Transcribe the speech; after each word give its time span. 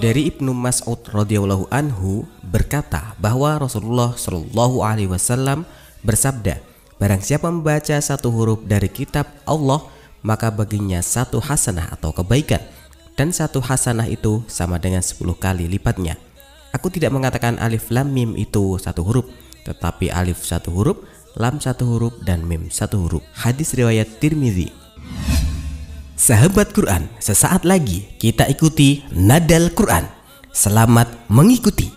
Dari 0.00 0.32
Ibnu 0.32 0.56
Mas'ud 0.56 0.96
radhiyallahu 1.12 1.68
anhu 1.68 2.24
berkata 2.40 3.12
bahwa 3.20 3.60
Rasulullah 3.60 4.16
shallallahu 4.16 4.80
alaihi 4.80 5.12
wasallam 5.12 5.68
bersabda, 6.00 6.64
barang 6.96 7.20
siapa 7.20 7.52
membaca 7.52 8.00
satu 8.00 8.32
huruf 8.32 8.64
dari 8.64 8.88
kitab 8.88 9.28
Allah, 9.44 9.84
maka 10.24 10.48
baginya 10.48 11.04
satu 11.04 11.36
hasanah 11.36 12.00
atau 12.00 12.16
kebaikan 12.16 12.64
dan 13.12 13.28
satu 13.28 13.60
hasanah 13.60 14.08
itu 14.08 14.40
sama 14.48 14.80
dengan 14.80 15.04
10 15.04 15.20
kali 15.36 15.68
lipatnya. 15.68 16.16
Aku 16.72 16.88
tidak 16.88 17.12
mengatakan 17.12 17.60
alif 17.60 17.92
lam 17.92 18.08
mim 18.08 18.40
itu 18.40 18.80
satu 18.80 19.04
huruf, 19.04 19.28
tetapi 19.68 20.08
alif 20.08 20.40
satu 20.40 20.72
huruf, 20.72 20.96
lam 21.36 21.60
satu 21.60 21.84
huruf 21.84 22.16
dan 22.24 22.40
mim 22.40 22.72
satu 22.72 23.04
huruf. 23.04 23.22
Hadis 23.36 23.76
riwayat 23.76 24.16
Tirmidzi 24.16 24.83
Sahabat 26.14 26.70
Quran, 26.70 27.10
sesaat 27.18 27.66
lagi 27.66 28.06
kita 28.22 28.46
ikuti 28.46 29.02
Nadal 29.10 29.74
Quran. 29.74 30.06
Selamat 30.54 31.10
mengikuti. 31.26 31.90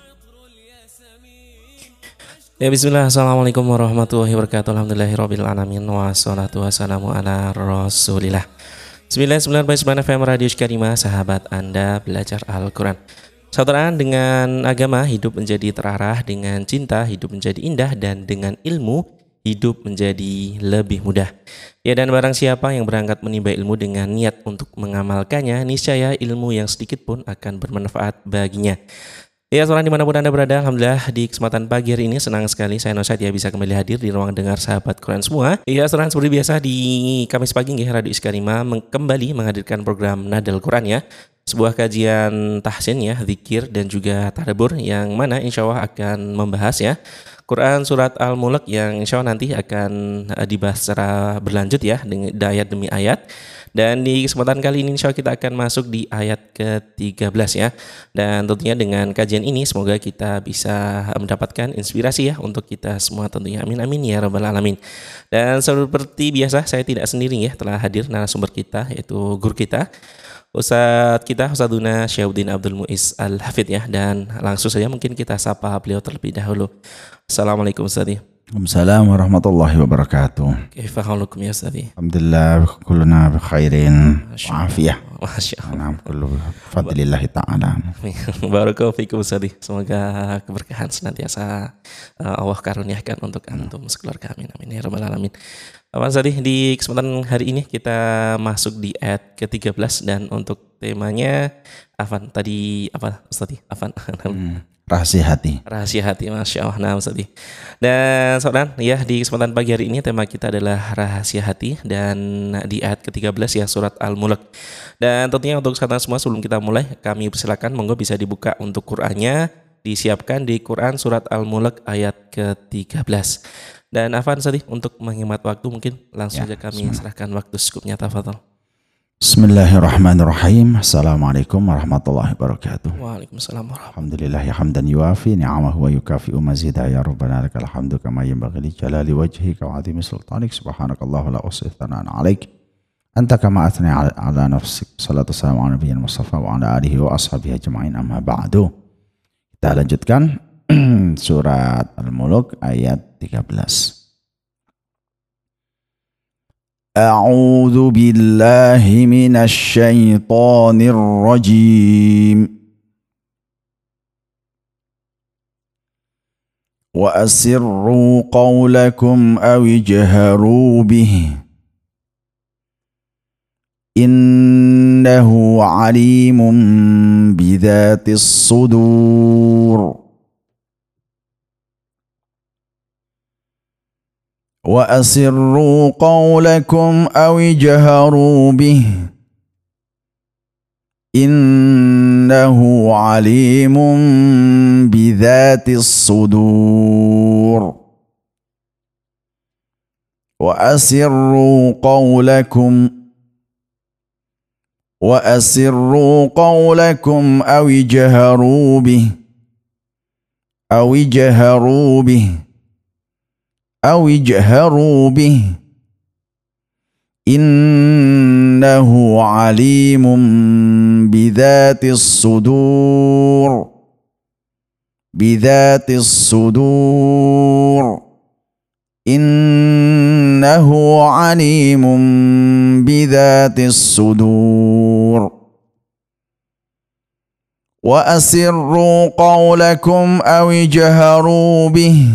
Ya 2.58 2.73
bismillah. 2.73 3.14
Assalamualaikum 3.14 3.62
warahmatullahi 3.62 4.34
wabarakatuh. 4.34 4.73
Alhamdulillahirrabbilalamin 4.73 5.86
Wassalatu 5.86 6.66
wassalamu 6.66 7.14
ala 7.14 7.54
rasulillah. 7.54 8.50
99.9 9.14 9.86
FM 9.86 10.22
Radio 10.26 10.50
Sykarima 10.50 10.98
Sahabat 10.98 11.45
Anda 11.54 12.02
belajar 12.02 12.42
Al-Quran. 12.50 12.98
Saudara 13.54 13.94
dengan 13.94 14.66
agama 14.66 15.08
hidup 15.08 15.40
menjadi 15.40 15.72
terarah 15.72 16.20
Dengan 16.20 16.68
cinta 16.68 17.08
hidup 17.08 17.31
menjadi 17.31 17.64
indah 17.64 17.95
Dan 17.95 18.28
dengan 18.28 18.59
ilmu 18.59 19.08
hidup 19.54 19.88
menjadi 19.88 20.60
lebih 20.60 21.06
mudah 21.06 21.32
Ya 21.88 21.96
dan 21.96 22.12
barang 22.12 22.36
siapa 22.36 22.76
yang 22.76 22.84
berangkat 22.84 23.24
menimba 23.24 23.56
ilmu 23.56 23.80
dengan 23.80 24.12
niat 24.12 24.44
untuk 24.44 24.68
mengamalkannya 24.76 25.64
Niscaya 25.64 26.20
ilmu 26.20 26.52
yang 26.52 26.68
sedikit 26.68 27.08
pun 27.08 27.23
akan 27.23 27.64
bermanfaat 27.64 28.28
baginya 28.28 28.75
Ya, 29.48 29.64
seorang 29.64 29.88
di 29.88 29.88
mana 29.88 30.03
pun 30.03 30.12
Anda 30.12 30.28
berada, 30.28 30.59
Alhamdulillah 30.59 31.08
di 31.16 31.23
kesempatan 31.31 31.72
pagi 31.72 31.95
hari 31.95 32.12
ini 32.12 32.20
senang 32.20 32.44
sekali 32.52 32.84
saya 32.84 32.92
Nosaid 32.92 33.23
ya 33.23 33.31
bisa 33.31 33.48
kembali 33.48 33.80
hadir 33.80 33.95
di 33.95 34.12
ruang 34.12 34.36
dengar 34.36 34.59
sahabat 34.59 35.00
Quran 35.00 35.23
semua. 35.23 35.56
Ya, 35.64 35.88
seorang 35.88 36.12
seperti 36.12 36.28
biasa 36.36 36.59
di 36.59 36.75
Kamis 37.31 37.56
pagi 37.56 37.72
nggih 37.72 37.88
Radio 37.88 38.12
Iskarima 38.12 38.68
kembali 38.68 39.31
menghadirkan 39.31 39.88
program 39.88 40.28
Nadal 40.28 40.59
Quran 40.59 41.00
ya. 41.00 41.00
Sebuah 41.48 41.80
kajian 41.80 42.59
tahsin 42.59 43.00
ya, 43.00 43.16
zikir 43.23 43.72
dan 43.72 43.88
juga 43.88 44.36
tadabur 44.36 44.75
yang 44.75 45.16
mana 45.16 45.40
insya 45.40 45.64
Allah 45.64 45.88
akan 45.88 46.36
membahas 46.36 46.84
ya 46.84 47.00
Quran 47.48 47.88
surat 47.88 48.12
Al-Mulk 48.20 48.67
yang 48.67 49.00
insya 49.00 49.23
Allah 49.23 49.31
nanti 49.31 49.56
akan 49.56 49.92
eh, 50.36 50.44
dibahas 50.44 50.84
secara 50.84 51.40
berlanjut 51.40 51.80
ya 51.80 52.03
dengan 52.03 52.36
ayat 52.36 52.67
demi 52.67 52.92
ayat. 52.92 53.23
Dan 53.72 54.03
di 54.03 54.26
kesempatan 54.28 54.59
kali 54.59 54.84
ini 54.84 55.00
insya 55.00 55.08
Allah 55.08 55.20
kita 55.22 55.31
akan 55.38 55.53
masuk 55.56 55.88
di 55.88 56.03
ayat 56.12 56.52
ke-13 56.52 57.50
ya. 57.56 57.70
Dan 58.12 58.52
tentunya 58.52 58.75
dengan 58.75 59.16
kajian 59.16 59.48
ini 59.48 59.64
semoga 59.64 59.95
kita 59.95 60.44
bisa 60.44 61.08
mendapatkan 61.16 61.72
inspirasi 61.72 62.34
ya 62.34 62.36
untuk 62.42 62.68
kita 62.68 63.00
semua 63.00 63.31
tentunya. 63.31 63.64
Amin 63.64 63.80
amin 63.80 64.03
ya 64.03 64.20
rabbal 64.20 64.44
alamin. 64.44 64.75
Dan 65.31 65.64
seperti 65.64 66.36
biasa 66.36 66.68
saya 66.68 66.84
tidak 66.84 67.08
sendiri 67.08 67.40
ya 67.40 67.56
telah 67.56 67.80
hadir 67.80 68.12
narasumber 68.12 68.52
kita 68.52 68.92
yaitu 68.92 69.16
guru 69.40 69.56
kita 69.56 69.88
Ustadz 70.56 71.28
kita 71.28 71.52
Ustadzuna 71.52 72.08
Syauddin 72.08 72.48
Abdul 72.48 72.80
Muiz 72.80 73.12
Al-Hafid 73.20 73.67
ya 73.67 73.81
dan 73.86 74.31
langsung 74.40 74.72
saja 74.72 74.88
mungkin 74.88 75.12
kita 75.12 75.36
sapa 75.36 75.76
beliau 75.84 76.00
terlebih 76.00 76.31
dahulu. 76.31 76.72
Assalamualaikum 77.28 77.84
Ustadz. 77.84 78.37
Waalaikumsalam 78.48 79.12
warahmatullahi 79.12 79.76
wabarakatuh. 79.76 80.72
Kaifa 80.72 81.03
halukum 81.03 81.44
ya 81.44 81.52
Ustadz? 81.52 81.92
Alhamdulillah 82.00 82.64
kulluna 82.80 83.28
bi 83.28 83.44
khairin 83.44 84.23
wa 84.23 84.64
afiyah. 84.64 85.03
Masya 85.20 85.67
Allah. 85.67 85.76
Naam 85.76 86.00
kullu 86.00 86.31
bi 86.31 86.40
fadlillah 86.72 87.20
ta'ala. 87.28 87.75
Barakallahu 88.56 88.95
fikum 88.95 89.20
Ustadz. 89.20 89.52
Semoga 89.59 90.40
keberkahan 90.48 90.88
senantiasa 90.88 91.75
uh, 92.24 92.35
Allah 92.40 92.56
karuniakan 92.63 93.19
untuk 93.28 93.44
antum 93.52 93.84
sekeluarga 93.91 94.31
amin 94.31 94.47
amin 94.56 94.79
ya 94.79 94.88
rabbal 94.88 95.03
alamin. 95.03 95.35
Apa 95.91 96.08
Ustadz 96.08 96.40
di 96.40 96.79
kesempatan 96.79 97.28
hari 97.28 97.52
ini 97.52 97.68
kita 97.68 98.40
masuk 98.40 98.79
di 98.79 98.96
ayat 99.03 99.35
ke-13 99.35 100.08
dan 100.08 100.31
untuk 100.31 100.79
temanya 100.79 101.52
Afan 102.00 102.31
tadi 102.31 102.88
apa 102.96 103.28
Ustadz? 103.28 103.59
Afan. 103.68 103.91
Hmm, 104.24 104.64
Rahasia 104.88 105.20
hati. 105.28 105.59
Rahasia 105.68 106.00
hati, 106.00 106.31
masya 106.31 106.64
Allah. 106.64 106.80
Nah, 106.80 106.96
Ustaz. 106.96 107.20
Dan 107.84 108.40
saudara, 108.40 108.72
ya 108.80 108.96
di 109.03 109.20
kesempatan 109.20 109.52
pagi 109.52 109.75
hari 109.75 109.92
ini 109.92 110.00
tema 110.00 110.24
kita 110.24 110.48
adalah 110.48 110.80
rahasia 110.96 111.44
hati 111.44 111.75
dan 111.84 112.16
di 112.72 112.80
ayat 112.80 113.03
ke-13 113.03 113.59
ya 113.59 113.66
surat 113.68 113.92
Al-Mulk. 114.00 114.40
Dan 114.96 115.28
tentunya 115.28 115.59
untuk 115.59 115.76
saudara 115.76 116.00
semua 116.00 116.24
sebelum 116.24 116.40
kita 116.40 116.64
mulai, 116.64 116.88
kami 117.03 117.28
persilakan 117.28 117.76
monggo 117.76 118.00
bisa 118.00 118.16
dibuka 118.16 118.56
untuk 118.64 118.88
Qur'annya 118.88 119.52
disiapkan 119.84 120.47
di 120.47 120.64
Quran 120.64 120.96
surat 120.96 121.28
Al-Mulk 121.28 121.84
ayat 121.84 122.31
ke-13. 122.31 123.44
Dan 123.92 124.16
Afan 124.16 124.40
Ustaz, 124.40 124.56
untuk 124.72 124.96
menghemat 125.03 125.44
waktu 125.44 125.68
mungkin 125.68 126.00
langsung 126.16 126.47
Ya, 126.47 126.56
saja 126.56 126.56
kami 126.56 126.96
serahkan 126.96 127.28
waktu 127.36 127.59
secukupnya 127.59 128.00
tafadhol. 128.00 128.40
Bismillahirrahmanirrahim. 129.17 130.78
Assalamualaikum 130.78 131.57
warahmatullahi 131.66 132.38
wabarakatuh. 132.38 133.01
Waalaikumsalam 133.01 133.66
warahmatullahi 133.66 133.89
Alhamdulillah 133.89 134.41
ya 134.45 134.53
hamdan 134.53 134.85
yuafi 134.85 135.33
ni'amahu 135.33 135.78
wa 135.81 135.89
yukafi'u 135.89 136.38
mazidah 136.38 136.85
ya 136.85 137.01
rabbana 137.01 137.41
lakal 137.41 137.66
hamdu 137.66 137.97
kama 137.97 138.22
yanbaghi 138.29 138.61
li 138.61 138.69
jalali 138.69 139.17
wajhika 139.17 139.66
wa 139.66 139.81
'azimi 139.81 140.05
sultanik. 140.05 140.53
Subhanakallahu 140.53 141.33
la 141.33 141.41
usih 141.41 141.73
thanan 141.73 142.05
'alaik. 142.05 142.45
Anta 143.17 143.41
kama 143.41 143.66
athni 143.66 143.89
'ala, 143.89 144.13
ala 144.13 144.53
nafsik. 144.53 145.01
Salatu 145.01 145.34
wassalamu 145.34 145.66
ala 145.66 145.81
nabiyyin 145.81 145.97
mustafa 145.97 146.38
wa 146.38 146.53
ala 146.53 146.78
alihi 146.78 147.01
wa 147.01 147.17
ashabihi 147.17 147.57
ajma'in. 147.57 147.97
Amma 147.97 148.22
ba'du. 148.22 148.69
Kita 149.57 149.81
lanjutkan 149.81 150.38
surat 151.17 151.89
Al-Mulk 151.97 152.61
ayat 152.61 153.17
13 153.17 153.97
أعوذ 156.97 157.90
بالله 157.90 159.06
من 159.06 159.35
الشيطان 159.35 160.81
الرجيم. 160.81 162.58
وأسروا 166.96 168.24
قولكم 168.31 169.38
أو 169.38 169.66
اجهروا 169.66 170.84
به. 170.84 171.38
إنه 173.97 175.64
عليم 175.64 176.38
بذات 177.35 178.09
الصدور. 178.09 179.97
وأسروا 184.67 185.89
قولكم 185.89 187.07
أو 187.16 187.39
اجهروا 187.39 188.51
به 188.51 188.85
إنه 191.16 192.94
عليم 192.95 193.75
بذات 194.89 195.69
الصدور. 195.69 197.07
وأسروا 200.39 201.72
قولكم 201.72 202.89
وأسروا 205.01 206.28
قولكم 206.28 207.41
أو 207.41 207.67
اجهروا 207.67 208.79
به 208.79 209.11
أو 210.72 210.95
اجهروا 210.95 212.01
به. 212.01 212.47
أو 213.92 214.08
اجهروا 214.08 215.09
به. 215.09 215.42
إنه 217.28 219.22
عليم 219.22 220.03
بذات 221.11 221.85
الصدور. 221.85 223.70
بذات 225.14 225.90
الصدور. 225.90 228.02
إنه 229.08 231.02
عليم 231.03 231.85
بذات 232.85 233.59
الصدور. 233.59 235.32
وأسروا 237.84 239.08
قولكم 239.08 240.22
أو 240.22 240.50
اجهروا 240.50 241.70
به. 241.70 242.11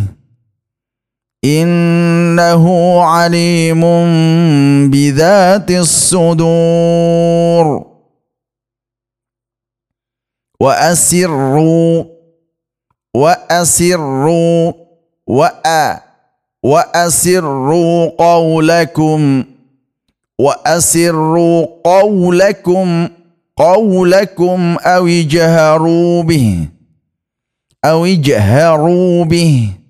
إنه 1.44 2.64
عليم 3.02 3.80
بذات 4.90 5.70
الصدور. 5.70 7.12
وأسروا 10.60 12.04
وأسروا 13.14 14.72
وأ 15.26 16.00
وأسروا 16.62 18.10
قولكم 18.18 19.44
وأسروا 20.38 21.66
قولكم 21.84 23.08
قولكم 23.56 24.76
أو 24.80 25.06
اجهروا 25.06 26.22
به 26.22 26.68
أو 27.84 28.04
اجهروا 28.04 29.24
به. 29.24 29.81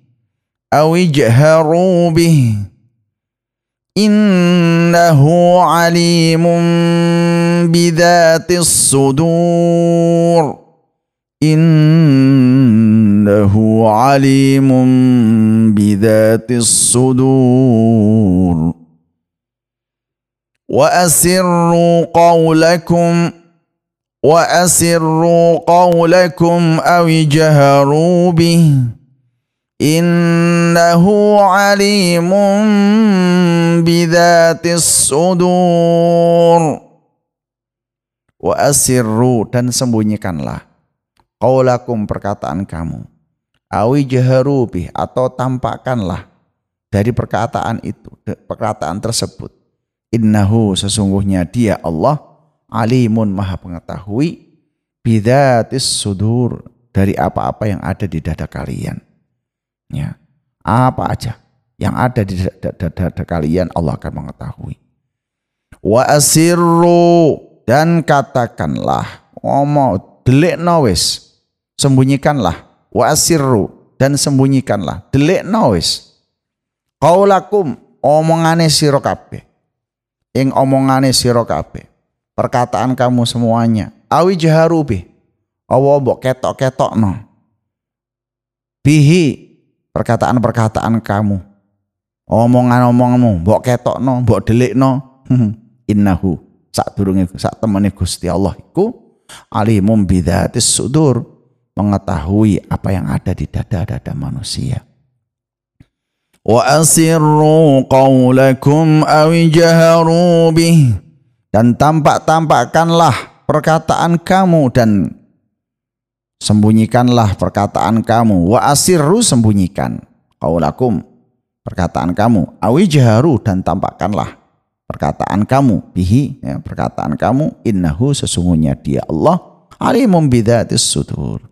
أو 0.73 0.95
اجهروا 0.95 2.09
به. 2.09 2.55
إنه 3.97 5.59
عليم 5.61 6.43
بذات 7.71 8.51
الصدور. 8.51 10.03
إنه 11.43 13.53
عليم 13.89 14.69
بذات 15.73 16.51
الصدور. 16.51 17.93
وأسروا 20.69 22.05
قولكم 22.05 23.31
وأسروا 24.25 25.57
قولكم 25.57 26.79
أو 26.79 27.07
اجهروا 27.07 28.31
به. 28.31 28.73
innahu 29.83 31.35
alimun 31.43 32.63
bidhatis 33.83 35.11
sudur 35.11 36.79
wa 38.39 38.55
asirru 38.63 39.43
dan 39.51 39.67
sembunyikanlah 39.75 40.63
qaulakum 41.35 42.07
perkataan 42.07 42.63
kamu. 42.63 43.03
awi 43.67 44.07
jaharu 44.07 44.63
bih 44.71 44.87
atau 44.95 45.27
tampakkanlah 45.27 46.31
dari 46.87 47.11
perkataan 47.11 47.83
itu 47.83 48.07
perkataan 48.47 49.03
tersebut. 49.03 49.51
innahu 50.15 50.79
sesungguhnya 50.79 51.43
dia 51.43 51.75
Allah 51.83 52.23
alimun 52.71 53.27
maha 53.35 53.59
pengetahui 53.59 54.47
bidatis 55.03 55.83
sudur 55.83 56.63
dari 56.95 57.17
apa-apa 57.19 57.67
yang 57.67 57.83
ada 57.83 58.07
di 58.07 58.23
dada 58.23 58.47
kalian 58.47 59.12
apa 60.63 61.11
aja 61.11 61.43
yang 61.75 61.93
ada 61.99 62.23
di 62.23 62.39
dada, 62.39 62.87
dada 62.87 63.23
kalian 63.27 63.67
Allah 63.75 63.99
akan 63.99 64.13
mengetahui. 64.23 64.79
Wa 65.83 66.07
asirru 66.07 67.43
dan 67.67 67.99
katakanlah 68.07 69.35
ngomong 69.43 70.23
delik 70.23 70.55
wis 70.87 71.35
sembunyikanlah. 71.75 72.63
Wa 72.87 73.11
asirru 73.11 73.67
dan 73.99 74.15
sembunyikanlah. 74.15 75.11
Delik 75.11 75.43
wis. 75.75 76.15
Qaulakum 77.03 77.75
omongane 77.99 78.71
sira 78.71 79.03
kabeh. 79.03 79.43
Ing 80.31 80.55
omongane 80.55 81.11
sira 81.11 81.43
kabeh. 81.43 81.83
Perkataan 82.33 82.95
kamu 82.95 83.27
semuanya. 83.27 83.91
Awi 84.07 84.39
jaharu 84.39 84.81
bih. 84.87 85.03
Awa 85.67 85.99
mbok 85.99 86.23
ketok-ketokno? 86.23 87.27
Bihi 88.83 89.52
perkataan-perkataan 89.93 90.99
kamu. 90.99 91.37
Omongan-omonganmu 92.27 93.45
mbok 93.45 93.61
ketokno 93.63 94.25
mbok 94.25 94.41
delikno. 94.43 94.91
Innahu 95.91 96.39
sak 96.73 96.97
durunge 96.97 97.29
sak 97.37 97.61
temene 97.61 97.93
Gusti 97.93 98.25
Allah 98.27 98.57
iku 98.57 98.91
alimum 99.53 100.03
bidzatis 100.07 100.65
sudur 100.65 101.21
mengetahui 101.77 102.65
apa 102.69 102.89
yang 102.93 103.05
ada 103.09 103.31
di 103.35 103.45
dada-dada 103.45 104.13
manusia. 104.17 104.81
Wa 106.43 106.79
asirru 106.79 107.87
qawlakum 107.87 109.07
aw 109.07 109.31
jaharu 109.47 110.51
bih. 110.51 110.99
Dan 111.53 111.77
tampak-tampakkanlah 111.77 113.45
perkataan 113.45 114.17
kamu 114.17 114.73
dan 114.73 115.13
sembunyikanlah 116.41 117.35
perkataan 117.35 118.01
kamu. 118.01 118.55
Wa 118.55 118.71
asirru 118.71 119.19
sembunyikan 119.19 120.01
qaulakum 120.39 121.03
perkataan 121.63 122.11
kamu. 122.11 122.59
Awi 122.59 122.85
jaharu 122.85 123.39
dan 123.39 123.63
tampakkanlah 123.63 124.35
perkataan 124.87 125.47
kamu. 125.47 125.81
Bihi 125.95 126.43
ya, 126.43 126.59
perkataan 126.59 127.15
kamu. 127.15 127.63
Innahu 127.63 128.11
sesungguhnya 128.11 128.75
dia 128.77 129.01
Allah. 129.07 129.39
Alimum 129.79 130.29
bidzatis 130.29 130.83
sudur. 130.83 131.43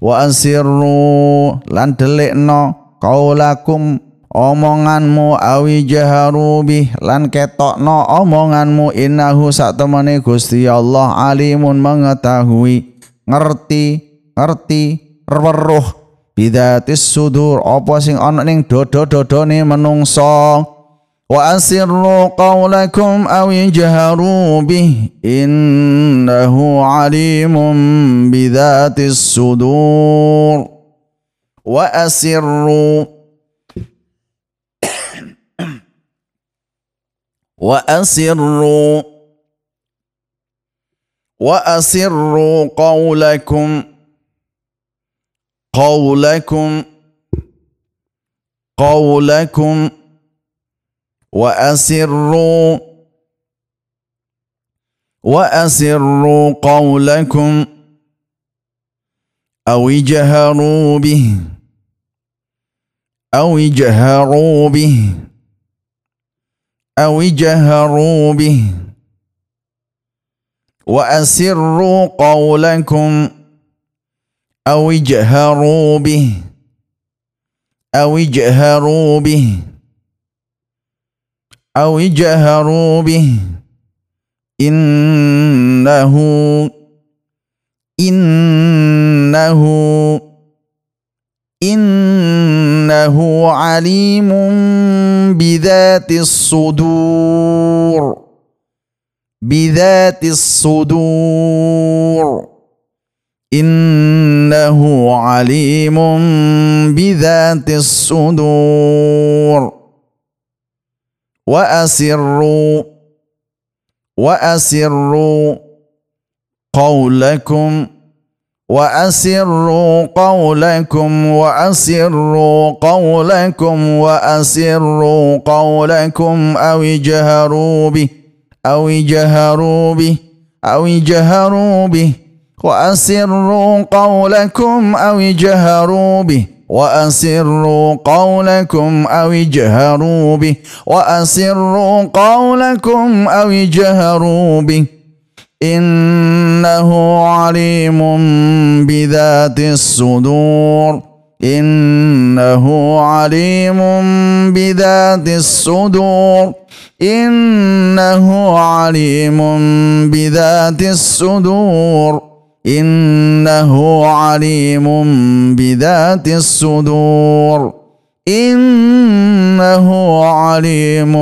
Wa 0.00 0.24
asirru 0.24 1.60
lan 1.68 1.94
delikno 1.98 2.94
qaulakum 3.02 4.00
omonganmu. 4.32 5.36
Awi 5.36 5.84
jaharu 5.84 6.64
bih 6.64 6.94
lan 7.02 7.28
ketokno 7.28 8.08
omonganmu. 8.22 8.94
Innahu 8.96 9.52
satemene 9.52 10.24
Gusti 10.24 10.64
Allah. 10.64 11.28
Alimun 11.28 11.78
mengetahui 11.82 12.96
ngerti 13.28 14.07
ngerti 14.38 15.02
weruh 15.26 15.82
bidatis 16.38 17.02
sudur 17.02 17.58
apa 17.66 17.98
sing 17.98 18.14
ana 18.14 18.46
ning 18.46 18.62
dodo-dodone 18.62 19.66
menungso 19.66 20.62
wa 21.26 21.40
asirru 21.58 22.30
qaulakum 22.38 23.26
aw 23.26 23.50
jaharu 23.74 24.62
bih 24.62 25.10
innahu 25.26 26.86
alimun 26.86 28.30
bidatis 28.30 29.18
sudur 29.18 30.70
wa 31.74 31.84
asirru 31.90 33.10
wa 37.58 37.82
asirru 37.90 39.02
wa 41.38 41.58
asirru 41.66 42.70
qaulakum. 42.78 43.97
قولكم 45.78 46.82
قولكم 48.76 49.90
وأسروا 51.32 52.78
وأسروا 55.22 56.52
قولكم 56.62 57.66
أو 59.68 59.88
اجهروا 59.88 60.98
به 60.98 61.40
أو 63.34 63.58
اجهروا 63.58 64.68
به 64.68 65.14
أو 66.98 67.20
اجهروا 67.20 68.32
به. 68.32 68.74
وأسروا 70.86 72.06
قولكم 72.06 73.37
أو 74.68 74.90
اجهروا 74.90 75.98
به. 75.98 76.32
أو 77.94 78.18
اجهروا 78.18 79.20
به. 79.20 79.58
أو 81.76 81.98
اجهروا 81.98 83.02
به. 83.02 83.38
إنه 84.60 86.14
إنه 88.00 89.62
إنه 91.62 93.46
عليم 93.50 94.28
بذات 95.38 96.10
الصدور. 96.12 97.48
بذات 99.42 100.24
الصدور. 100.24 101.18
إنه 104.52 105.14
عليم 105.16 105.94
بذات 106.94 107.70
الصدور. 107.70 109.72
وأسروا 111.46 112.82
وأسروا 114.18 115.56
قولكم 116.74 117.86
وأسروا 118.68 120.06
قولكم 120.06 121.26
وأسروا 121.26 122.70
قولكم 122.70 123.90
وأسروا 123.90 125.38
قولكم 125.38 126.56
أو 126.56 126.82
اجهروا 126.82 127.90
به 127.90 128.08
أو 128.66 128.88
اجهروا 128.88 129.94
به 129.94 130.16
أو 130.64 130.86
اجهروا 130.86 131.86
به. 131.86 132.12
وأسروا 132.64 133.82
قولكم 133.82 134.96
أو 134.96 135.20
اجهروا 135.20 136.22
به. 136.22 136.46
وأسروا 136.68 137.96
قولكم 138.04 139.06
أو 139.06 139.32
اجهروا 139.32 140.36
به. 140.36 140.54
وأسروا 140.86 142.02
قولكم 142.02 143.28
أو 143.28 143.50
اجهروا 143.50 144.60
به. 144.60 144.84
إنه 145.62 147.18
عليم 147.26 148.00
بذات 148.86 149.60
الصدور. 149.60 151.02
إنه 151.44 153.00
عليم 153.00 153.78
بذات 154.52 155.28
الصدور. 155.28 156.52
إنه 157.02 158.58
عليم 158.58 159.40
بذات 160.10 160.82
الصدور. 160.82 162.27
إنه 162.67 163.73
عليم 164.05 164.87
بذات 165.55 166.27
الصدور 166.27 167.73
إنه 168.27 169.87
عليم 170.23 171.13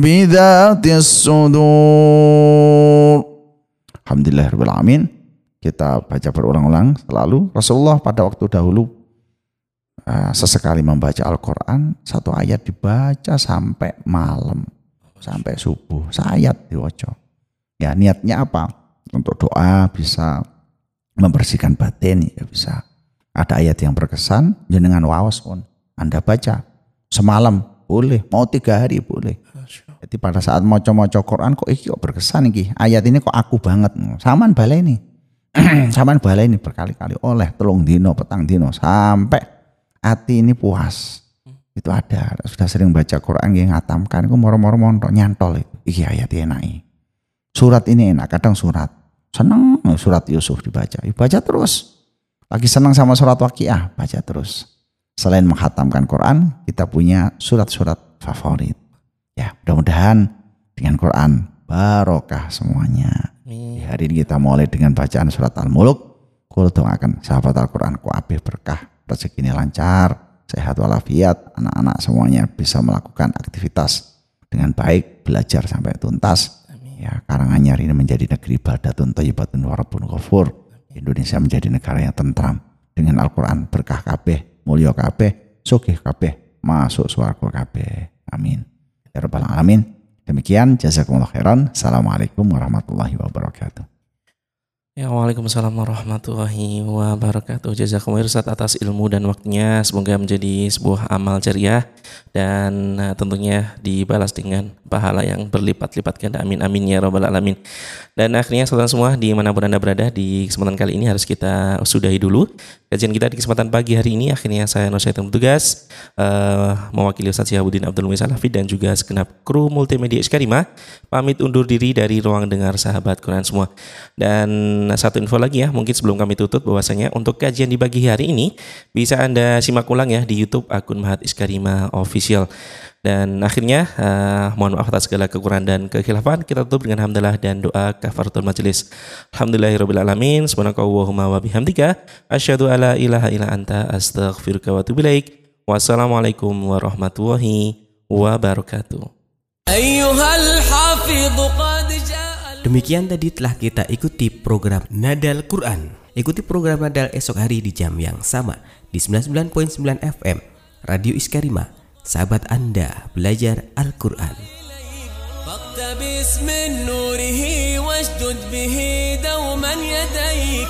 بذات 0.00 0.86
الصدور 0.86 2.24
Alhamdulillahirrahmanirrahim 4.04 5.08
kita 5.64 6.04
baca 6.04 6.28
berulang-ulang 6.28 6.92
selalu 7.08 7.48
Rasulullah 7.56 7.96
pada 7.96 8.20
waktu 8.24 8.52
dahulu 8.52 8.84
uh, 10.04 10.32
sesekali 10.36 10.84
membaca 10.84 11.24
Al-Quran 11.24 11.96
satu 12.04 12.36
ayat 12.36 12.68
dibaca 12.68 13.40
sampai 13.40 13.96
malam 14.04 14.64
sampai 15.20 15.56
subuh 15.56 16.12
sayat 16.12 16.68
diwaca 16.68 17.16
ya 17.80 17.96
niatnya 17.96 18.44
apa 18.44 18.68
untuk 19.12 19.48
doa 19.48 19.88
bisa 19.88 20.44
membersihkan 21.19 21.75
batin 21.75 22.31
ya 22.31 22.43
bisa. 22.47 22.83
Ada 23.35 23.61
ayat 23.61 23.77
yang 23.79 23.93
berkesan 23.93 24.55
jenengan 24.67 25.03
wawas 25.05 25.39
pun. 25.39 25.63
Anda 25.95 26.19
baca. 26.19 26.65
Semalam 27.11 27.61
boleh. 27.85 28.25
Mau 28.31 28.47
tiga 28.49 28.79
hari 28.79 28.99
boleh. 29.03 29.37
Jadi 29.99 30.15
pada 30.15 30.39
saat 30.39 30.63
mau 30.63 30.79
coba 30.79 31.05
Quran 31.07 31.53
kok 31.53 31.69
iki 31.69 31.91
kok 31.91 32.01
berkesan 32.01 32.49
iki? 32.49 32.71
Ayat 32.75 33.03
ini 33.05 33.19
kok 33.21 33.35
aku 33.35 33.59
banget. 33.59 33.93
Saman 34.23 34.55
balai 34.55 34.81
ini. 34.81 34.95
Saman 35.95 36.23
balai 36.23 36.47
ini 36.47 36.57
berkali-kali. 36.57 37.19
Oleh 37.21 37.53
telung 37.53 37.83
dino 37.83 38.15
petang 38.15 38.47
dino 38.47 38.71
sampai 38.73 39.43
hati 40.01 40.41
ini 40.41 40.55
puas. 40.55 41.21
Itu 41.75 41.93
ada. 41.93 42.35
Sudah 42.43 42.67
sering 42.67 42.91
baca 42.91 43.19
Quran 43.21 43.55
yang 43.55 43.75
ngatamkan. 43.75 44.27
Itu 44.27 44.35
moro-moro 44.35 44.75
montok 44.79 45.11
nyantol 45.11 45.61
itu. 45.61 45.75
Iki 45.85 46.01
ayat 46.07 46.31
enak 46.31 46.89
surat 47.59 47.83
ini 47.91 48.15
enak 48.15 48.31
kadang 48.31 48.55
surat 48.55 48.87
seneng 49.33 49.79
surat 49.95 50.25
Yusuf 50.29 50.61
dibaca. 50.63 50.99
Baca 51.01 51.39
terus. 51.41 52.01
Lagi 52.49 52.65
senang 52.65 52.97
sama 52.97 53.13
surat 53.13 53.37
waqiah 53.37 53.93
baca 53.93 54.19
terus. 54.25 54.65
Selain 55.13 55.45
menghatamkan 55.45 56.09
Quran 56.09 56.53
kita 56.65 56.89
punya 56.89 57.35
surat-surat 57.37 57.99
favorit. 58.17 58.75
Ya 59.37 59.53
mudah-mudahan 59.61 60.27
dengan 60.73 60.95
Quran 60.97 61.45
barokah 61.69 62.49
semuanya. 62.49 63.37
Di 63.45 63.85
hari 63.85 64.09
ini 64.09 64.25
kita 64.25 64.41
mulai 64.41 64.65
dengan 64.65 64.95
bacaan 64.97 65.29
surat 65.29 65.53
Al-Muluk. 65.57 66.09
Kul 66.49 66.73
akan 66.73 67.21
sahabat 67.21 67.53
Al-Quran 67.53 68.01
ku 68.01 68.09
berkah 68.41 68.89
rezeki 69.05 69.45
ini 69.45 69.53
lancar 69.53 70.29
sehat 70.49 70.81
walafiat, 70.81 71.53
anak-anak 71.53 71.97
semuanya 72.01 72.43
bisa 72.49 72.81
melakukan 72.81 73.29
aktivitas 73.37 74.17
dengan 74.49 74.73
baik, 74.73 75.21
belajar 75.21 75.69
sampai 75.69 75.93
tuntas. 76.01 76.58
Ya, 76.99 77.23
Karanganyar 77.23 77.79
ini 77.79 77.95
menjadi 77.95 78.27
negeri 78.27 78.59
badatun 78.59 79.15
thayyibatun 79.15 79.63
warabun 79.63 80.03
ghafur. 80.03 80.51
Indonesia 80.91 81.39
menjadi 81.39 81.71
negara 81.71 82.03
yang 82.03 82.11
tentram 82.11 82.59
dengan 82.91 83.23
Al-Qur'an 83.23 83.71
berkah 83.71 84.03
kabeh, 84.03 84.67
mulya 84.67 84.91
kabeh, 84.91 85.63
sugih 85.63 85.95
kabeh, 85.95 86.59
masuk 86.59 87.07
swarga 87.07 87.63
kabeh. 87.63 88.11
Amin. 88.27 88.67
Ya 89.15 89.23
rabbal 89.23 89.47
alamin. 89.47 89.95
Demikian 90.27 90.75
jazakumullah 90.75 91.31
khairan. 91.31 91.71
Assalamualaikum 91.71 92.43
warahmatullahi 92.43 93.15
wabarakatuh. 93.15 93.87
Ya, 94.99 95.07
Waalaikumsalam 95.07 95.71
warahmatullahi 95.71 96.83
wabarakatuh. 96.83 97.71
Jazakumullah 97.79 98.27
atas 98.27 98.75
ilmu 98.75 99.07
dan 99.07 99.23
waktunya. 99.23 99.79
Semoga 99.87 100.19
menjadi 100.19 100.67
sebuah 100.67 101.07
amal 101.07 101.39
jariah 101.39 101.87
dan 102.29 102.95
uh, 102.97 103.13
tentunya 103.17 103.73
dibalas 103.81 104.31
dengan 104.31 104.69
pahala 104.89 105.21
yang 105.21 105.45
berlipat-lipat 105.49 106.15
ganda. 106.17 106.37
Amin 106.41 106.61
amin 106.61 106.89
ya 106.89 107.01
robbal 107.01 107.25
alamin. 107.25 107.55
Dan 108.17 108.35
akhirnya 108.35 108.67
saudara 108.67 108.89
semua 108.89 109.15
di 109.15 109.31
mana 109.31 109.55
pun 109.55 109.63
Anda 109.63 109.79
berada 109.79 110.11
di 110.11 110.49
kesempatan 110.49 110.75
kali 110.75 110.97
ini 110.99 111.07
harus 111.07 111.23
kita 111.23 111.79
sudahi 111.87 112.19
dulu 112.19 112.49
kajian 112.89 113.13
kita 113.13 113.29
di 113.29 113.37
kesempatan 113.37 113.69
pagi 113.69 113.93
hari 113.93 114.17
ini. 114.17 114.33
Akhirnya 114.33 114.65
saya 114.65 114.89
Nusaitum 114.89 115.29
tugas 115.29 115.87
uh, 116.17 116.89
mewakili 116.89 117.29
Ustaz 117.29 117.47
Syahabudin 117.53 117.85
Abdul 117.85 118.09
Muiz 118.09 118.25
Salafi 118.25 118.49
dan 118.49 118.65
juga 118.65 118.91
segenap 118.97 119.29
kru 119.45 119.69
multimedia 119.69 120.17
Iskarima 120.17 120.65
pamit 121.07 121.37
undur 121.39 121.63
diri 121.69 121.93
dari 121.93 122.17
ruang 122.19 122.49
dengar 122.49 122.75
sahabat 122.81 123.21
Quran 123.21 123.45
semua. 123.45 123.69
Dan 124.17 124.49
satu 124.97 125.21
info 125.21 125.37
lagi 125.37 125.63
ya, 125.63 125.69
mungkin 125.69 125.93
sebelum 125.93 126.17
kami 126.17 126.33
tutup 126.33 126.65
bahwasanya 126.65 127.13
untuk 127.13 127.37
kajian 127.37 127.69
di 127.69 127.77
pagi 127.77 128.03
hari 128.09 128.33
ini 128.33 128.57
bisa 128.91 129.21
Anda 129.21 129.61
simak 129.61 129.85
ulang 129.87 130.09
ya 130.09 130.25
di 130.25 130.41
YouTube 130.41 130.65
akun 130.73 131.05
Mahat 131.05 131.21
Iskarima 131.21 131.93
Official. 132.01 132.47
Dan 132.99 133.39
akhirnya 133.47 133.87
uh, 133.95 134.51
mohon 134.59 134.75
maaf 134.75 134.91
atas 134.91 135.07
segala 135.07 135.31
kekurangan 135.31 135.63
dan 135.63 135.81
kekhilafan. 135.87 136.43
Kita 136.43 136.67
tutup 136.67 136.83
dengan 136.83 137.07
hamdalah 137.07 137.39
dan 137.39 137.63
doa 137.63 137.95
kafaratul 137.95 138.43
majelis. 138.43 138.91
Alhamdulillahirabbil 139.31 140.03
alamin. 140.03 140.43
Subhanakallahumma 140.51 141.31
wa 141.31 141.39
bihamdika 141.39 141.95
asyhadu 142.27 142.67
alla 142.67 142.99
ilaha 142.99 143.31
illa 143.31 143.47
anta 143.47 143.87
astaghfiruka 143.87 144.75
wa 144.75 144.83
atubu 144.83 144.99
ilaik. 144.99 145.31
Wassalamualaikum 145.63 146.51
warahmatullahi 146.51 147.87
wabarakatuh. 148.11 149.15
Demikian 152.67 153.07
tadi 153.07 153.27
telah 153.31 153.53
kita 153.55 153.87
ikuti 153.87 154.27
program 154.27 154.83
Nadal 154.91 155.47
Quran. 155.47 155.95
Ikuti 156.19 156.43
program 156.43 156.83
Nadal 156.83 157.07
esok 157.15 157.39
hari 157.39 157.63
di 157.63 157.71
jam 157.71 157.95
yang 157.95 158.19
sama 158.19 158.59
di 158.91 158.99
99.9 158.99 160.03
FM 160.03 160.37
Radio 160.83 161.15
Iskarima 161.15 161.78
Sahabat 162.04 162.46
Anda 162.52 163.08
belajar 163.16 163.70
Al-Quran. 163.74 164.36
فاقتبس 165.44 166.38
من 166.40 166.86
نوره 166.86 167.42
واشدد 167.78 168.38
به 168.52 168.76
دوما 169.24 169.72
يديك 169.72 170.68